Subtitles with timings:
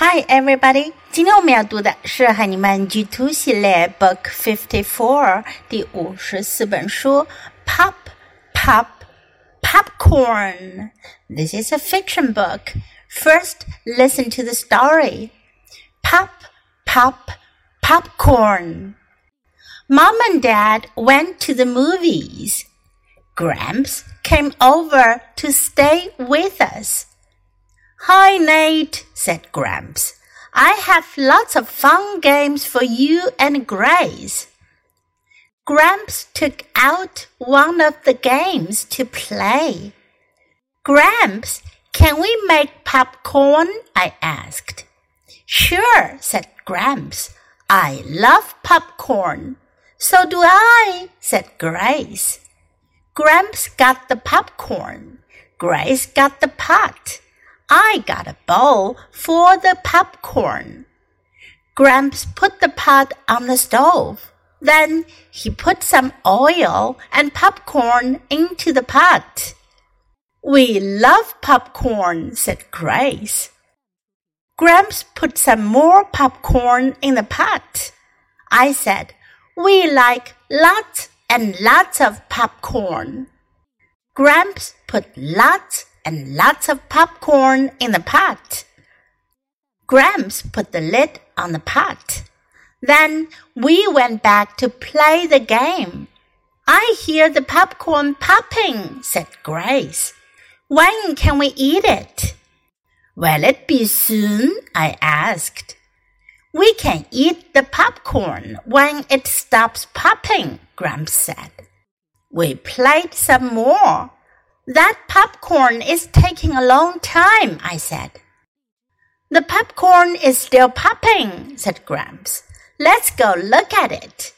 [0.00, 0.92] Hi, everybody！
[1.10, 7.26] 今天我们要读的是海尼曼 G Two Book Fifty Four 第五十四本书
[7.66, 7.94] Pop
[8.54, 8.86] Pop
[9.60, 10.90] Popcorn。
[11.28, 12.74] This is a fiction book.
[13.10, 15.30] First, listen to the story.
[16.04, 16.30] Pop
[16.86, 17.32] Pop
[17.82, 18.94] Popcorn.
[19.88, 22.66] Mom and Dad went to the movies.
[23.34, 27.06] Gramps came over to stay with us.
[28.02, 30.14] Hi, Nate, said Gramps.
[30.54, 34.46] I have lots of fun games for you and Grace.
[35.66, 39.92] Gramps took out one of the games to play.
[40.84, 41.60] Gramps,
[41.92, 43.68] can we make popcorn?
[43.96, 44.84] I asked.
[45.44, 47.34] Sure, said Gramps.
[47.68, 49.56] I love popcorn.
[49.98, 52.38] So do I, said Grace.
[53.14, 55.18] Gramps got the popcorn.
[55.58, 57.20] Grace got the pot.
[57.70, 60.86] I got a bowl for the popcorn.
[61.74, 64.32] Gramps put the pot on the stove.
[64.60, 69.54] Then he put some oil and popcorn into the pot.
[70.42, 73.50] We love popcorn, said Grace.
[74.56, 77.92] Gramps put some more popcorn in the pot.
[78.50, 79.14] I said,
[79.56, 83.28] We like lots and lots of popcorn.
[84.14, 88.64] Gramps put lots and lots of popcorn in the pot.
[89.86, 92.22] Gramps put the lid on the pot.
[92.80, 96.08] Then we went back to play the game.
[96.66, 100.14] I hear the popcorn popping, said Grace.
[100.68, 102.34] When can we eat it?
[103.14, 104.56] Will it be soon?
[104.74, 105.76] I asked.
[106.54, 111.52] We can eat the popcorn when it stops popping, Gramps said.
[112.32, 114.10] We played some more.
[114.67, 118.11] That popcorn is taking a long time, I said.
[119.29, 122.43] The popcorn is still popping, said Gramps.
[122.79, 124.33] Let's go look at it.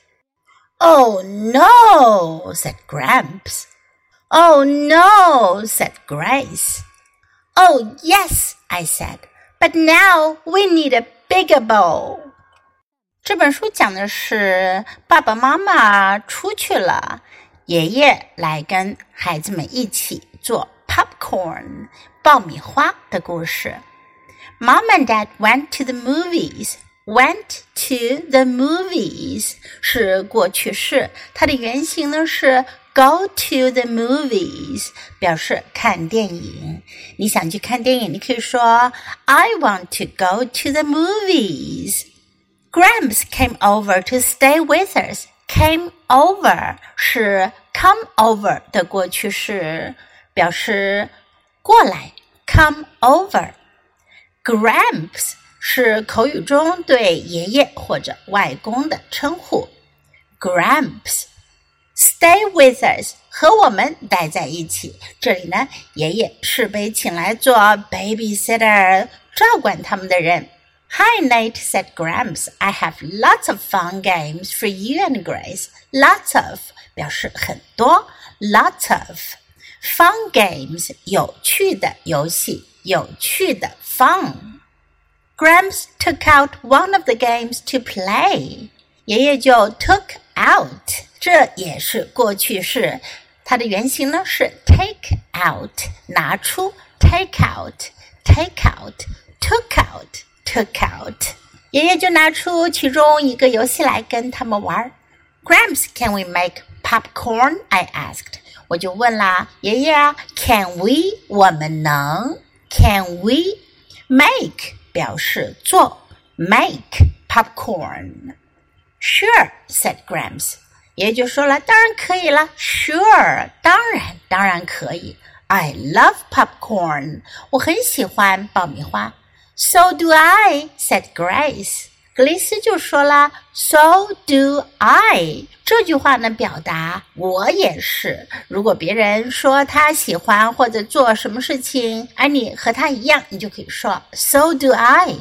[0.80, 3.68] Oh no, said Gramps.
[4.32, 6.84] Oh no, said Grace.
[7.56, 9.20] Oh yes, I said.
[9.60, 12.20] But now we need a bigger bowl.
[13.24, 17.22] 这本书讲的是爸爸妈妈出去了，
[17.70, 21.88] 爷爷来跟孩子们一起做 popcorn
[22.22, 23.76] 爆米花的故事。
[24.60, 26.76] Mom and Dad went to the movies.
[27.06, 32.66] Went to the movies 是过去式，它的原型呢是
[32.96, 34.88] go to the movies，
[35.20, 36.82] 表示看电影。
[37.18, 38.92] 你想去看电影，你可以说
[39.26, 42.08] I want to go to the movies.
[42.72, 45.28] Gramps came over to stay with us.
[45.48, 49.95] Came over 是 come over 的过去式，
[50.35, 51.09] 表示
[51.63, 52.13] 过来。
[52.47, 53.53] Come over.
[54.43, 59.69] Gramps 是口语中对爷爷或者外公的称呼。
[60.41, 61.27] Gramps。
[61.95, 64.99] Stay with us，和我们待在一起。
[65.21, 67.55] 这里呢，爷爷是被请来做
[67.91, 69.07] babysitter，
[69.37, 70.49] 照管他们的人。
[70.98, 72.48] Hi, Nate, said Gramps.
[72.60, 75.68] I have lots of fun games for you and Grace.
[75.92, 78.08] Lots of 表示很多，
[78.40, 79.20] lots of
[79.82, 88.70] fun games 有趣的游戏，有趣的 fun。Gramps took out one of the games to play.
[89.04, 93.02] 爷爷就 took out，这也是过去式，
[93.44, 99.76] 它的原型呢是 take out，拿出 take out，take out，took
[100.50, 101.26] out，took out。
[101.72, 104.92] 爷爷就拿出其中一个游戏来跟他们玩。
[105.44, 108.40] Gramps，can we make popcorn？I asked。
[108.68, 111.20] 我就问啦，爷爷啊，Can we？
[111.28, 112.40] 我们能？
[112.70, 113.58] Can we
[114.08, 114.74] make？
[114.92, 120.56] 表示做，make popcorn。Sure, said Gramps.
[120.96, 122.50] 爷就说了，当然可以了。
[122.58, 125.18] Sure，当然，当然可以。
[125.48, 127.22] I love popcorn.
[127.52, 129.14] 我很喜欢爆米花。
[129.63, 131.89] So do I, said Grace.
[132.15, 135.45] 格蕾斯就说了，So do I。
[135.67, 138.27] 这句话呢，表达我也是。
[138.49, 145.15] 如果别人说他喜欢或者做什么事情，而你和他一样，你就可以说 So do I。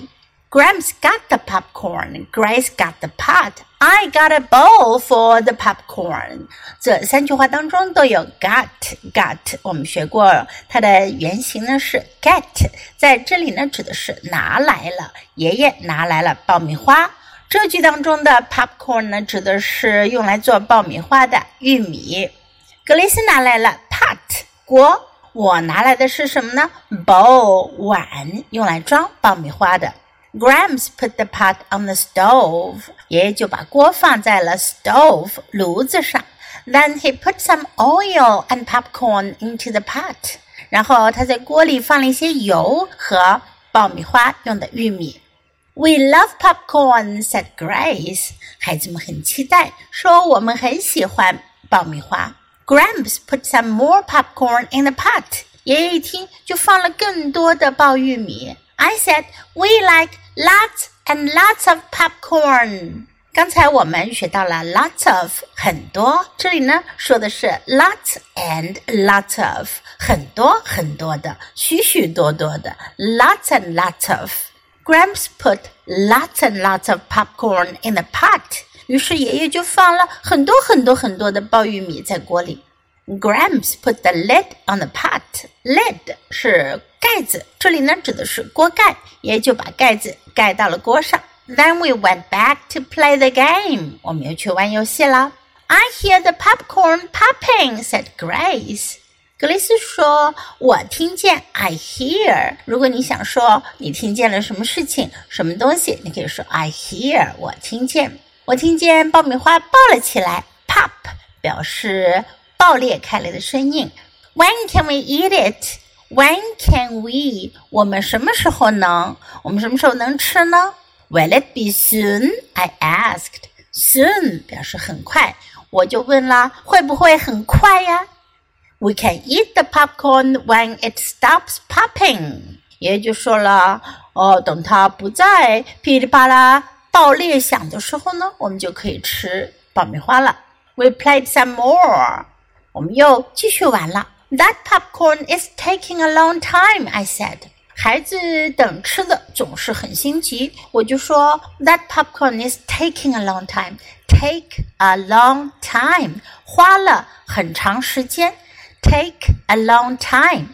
[0.52, 2.26] Graham's got the popcorn.
[2.32, 3.62] Grace got the pot.
[3.78, 6.48] I got a bowl for the popcorn.
[6.82, 8.68] 这三句话当中都有 got
[9.14, 12.42] got，我们学过它的原型呢是 get，
[12.98, 17.12] 在这里呢指的是拿来了，爷爷拿来了爆米花。
[17.48, 22.28] 这句当中的 popcorn 呢指的是用来做爆米花的玉米。
[22.84, 24.18] 格雷斯拿来了 pot
[24.66, 25.00] 锅，
[25.34, 26.72] 我拿来的是什么呢
[27.06, 28.02] ？bowl 碗，
[28.50, 29.94] 用来装爆米花的。
[30.38, 36.24] Gramps put the pot on the stove，爷爷就把锅放在了 stove 炉子上.
[36.68, 40.36] Then he put some oil and popcorn into the pot，
[40.70, 43.42] 然后他在锅里放了一些油和
[43.72, 45.20] 爆米花用的玉米。
[45.74, 48.30] We love popcorn," said popcorn，said Grace。
[48.60, 52.36] 孩子们很期待，说我们很喜欢爆米花。
[52.68, 55.24] Gramps put some more popcorn in the pot，
[55.64, 58.56] 爷爷一听就放了更多的爆玉米。
[58.79, 59.25] I said
[59.55, 63.07] we like lots and lots of popcorn。
[63.33, 69.69] 刚才我们学到了 lots of 很多，这里呢说的是 lots and lots of
[69.99, 78.41] 很多很多的，许许多多的 lots and lots of。Gramps put lots and lots of popcorn in the pot。
[78.87, 82.63] 于是爷爷就放了很多很多很多的爆玉米在锅里。
[83.09, 91.21] Gramps put the lid on the pot。lid 是盖子，这里呢指的是锅盖，爷爷就把盖子盖到了锅上。
[91.47, 93.99] Then we went back to play the game。
[94.03, 95.33] 我们又去玩游戏了。
[95.67, 98.97] I hear the popcorn popping," said Grace.
[99.37, 102.57] 格雷斯说：“我听见，I hear。
[102.65, 108.19] 如果你想说你听见了什么事情、什么东西，你可以说 I hear，我听见。
[108.47, 110.91] 我听见爆米花爆了起来，pop
[111.43, 112.25] 表示
[112.59, 113.91] 爆裂开来的声音。
[114.35, 115.79] When can we eat it?
[116.11, 117.53] When can we？
[117.71, 119.17] 我们什么时候能？
[119.43, 120.75] 我们什么时候能吃呢？
[121.11, 122.31] Will it be soon?
[122.55, 123.45] I asked.
[123.73, 125.37] Soon 表示很快，
[125.71, 128.07] 我就问了，会不会很快呀？
[128.79, 132.59] We can eat the popcorn when it stops popping。
[132.79, 133.81] 爷爷就说了，
[134.13, 140.39] 哦，等它不再噼里啪啦爆裂响的时候呢，我们就可以吃爆米花了。
[140.77, 142.27] We played some more。
[142.73, 144.09] 我们又继续玩了。
[144.31, 147.39] That popcorn is taking a long time, I said.
[147.77, 148.17] 孩子
[148.51, 153.79] 等吃的总是很心急，我就说 That popcorn is taking a long time.
[154.07, 158.35] Take a long time，花了很长时间。
[158.83, 160.49] take a long time.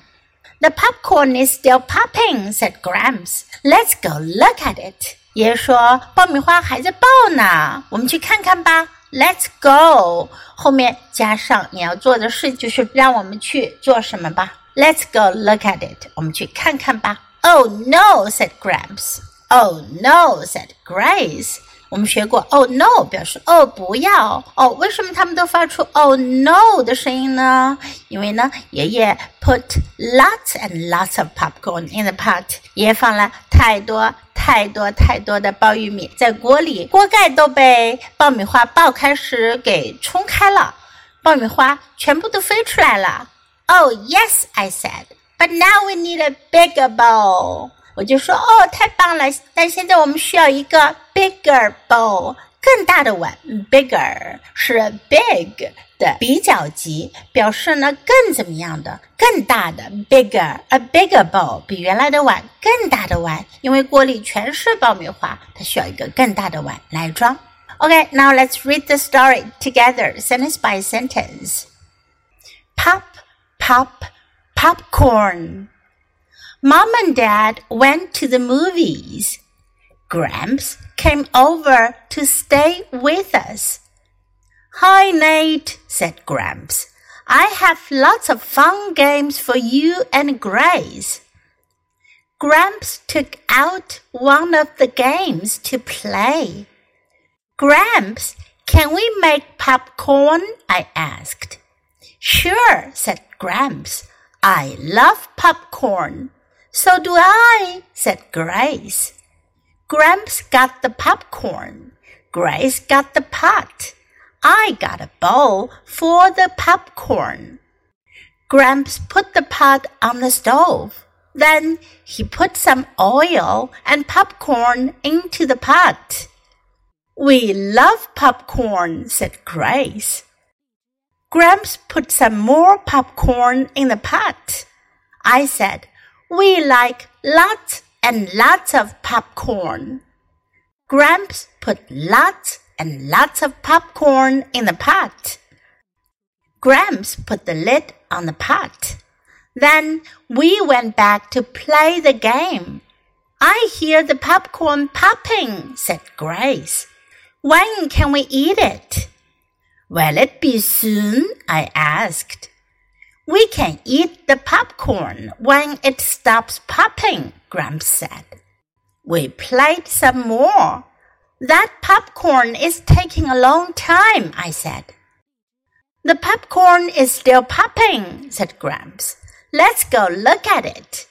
[0.60, 3.42] The popcorn is still popping, said Gramps.
[3.62, 5.16] Let's go look at it.
[5.34, 10.27] 爷爷说：“爆米花还在爆呢，我们去看看吧。” Let's go。
[10.55, 14.53] 后面加上你要做的事，就是让我们去做什么吧。
[14.75, 16.07] Let's go look at it。
[16.15, 17.21] 我们去看看吧。
[17.41, 19.19] Oh no, said Gramps.
[19.47, 21.59] Oh no, said Grace.
[21.87, 24.69] 我们学过，Oh no，表示哦不要哦。
[24.71, 27.77] 为什么他们都发出 Oh no 的声音呢？
[28.09, 29.62] 因为呢，爷爷 put
[29.98, 32.44] lots and lots of popcorn in the pot，
[32.74, 40.74] 爷爷放了太多太多太多的爆玉米在锅里，锅盖都被爆米花爆开时给冲开了，
[41.22, 43.28] 爆米花全部都飞出来了。
[43.66, 47.70] Oh yes，I said，but now we need a bigger bowl。
[47.94, 49.24] 我就说哦，太棒了！
[49.52, 52.34] 但现在我们需要一个 bigger bowl，
[52.64, 53.36] 更大的碗。
[53.70, 54.78] bigger 是
[55.08, 67.36] big 的比较级，表示呢更怎么样的，更大的 bigger，a bigger bowl 比原来的碗更大的碗，因为锅里全是爆米花，它需要一个更大的碗来装。
[67.78, 71.64] Okay, now let's read the story together, sentence by sentence.
[72.76, 73.02] Pop,
[73.58, 74.04] pop,
[74.54, 75.68] popcorn.
[76.62, 79.38] Mom and Dad went to the movies.
[80.10, 83.79] Gramps came over to stay with us.
[84.81, 86.87] Hi, Nate, said Gramps.
[87.27, 91.21] I have lots of fun games for you and Grace.
[92.39, 96.65] Gramps took out one of the games to play.
[97.55, 98.35] Gramps,
[98.65, 100.41] can we make popcorn?
[100.67, 101.59] I asked.
[102.17, 104.07] Sure, said Gramps.
[104.41, 106.31] I love popcorn.
[106.71, 109.14] So do I, said Grace.
[109.87, 111.91] Gramps got the popcorn.
[112.31, 113.93] Grace got the pot.
[114.43, 117.59] I got a bowl for the popcorn.
[118.49, 121.05] Gramps put the pot on the stove.
[121.35, 126.27] Then he put some oil and popcorn into the pot.
[127.15, 130.23] We love popcorn, said Grace.
[131.29, 134.65] Gramps put some more popcorn in the pot.
[135.23, 135.87] I said,
[136.29, 139.99] we like lots and lots of popcorn.
[140.87, 145.39] Gramps put lots and lots of popcorn in the pot.
[146.61, 148.97] Gramps put the lid on the pot.
[149.55, 152.81] Then we went back to play the game.
[153.41, 156.85] I hear the popcorn popping, said Grace.
[157.41, 159.07] When can we eat it?
[159.89, 161.25] Will it be soon?
[161.49, 162.49] I asked.
[163.27, 168.25] We can eat the popcorn when it stops popping, Gramps said.
[169.03, 170.83] We played some more.
[171.41, 174.85] That popcorn is taking a long time, I said.
[176.03, 179.17] The popcorn is still popping, said Gramps.
[179.51, 181.07] Let's go look at it.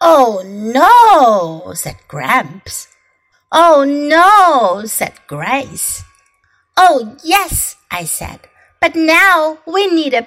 [0.00, 2.88] Oh no, said Gramps.
[3.50, 6.04] Oh no, said Grace.
[6.76, 8.40] Oh yes, I said.
[8.80, 10.26] But now we need a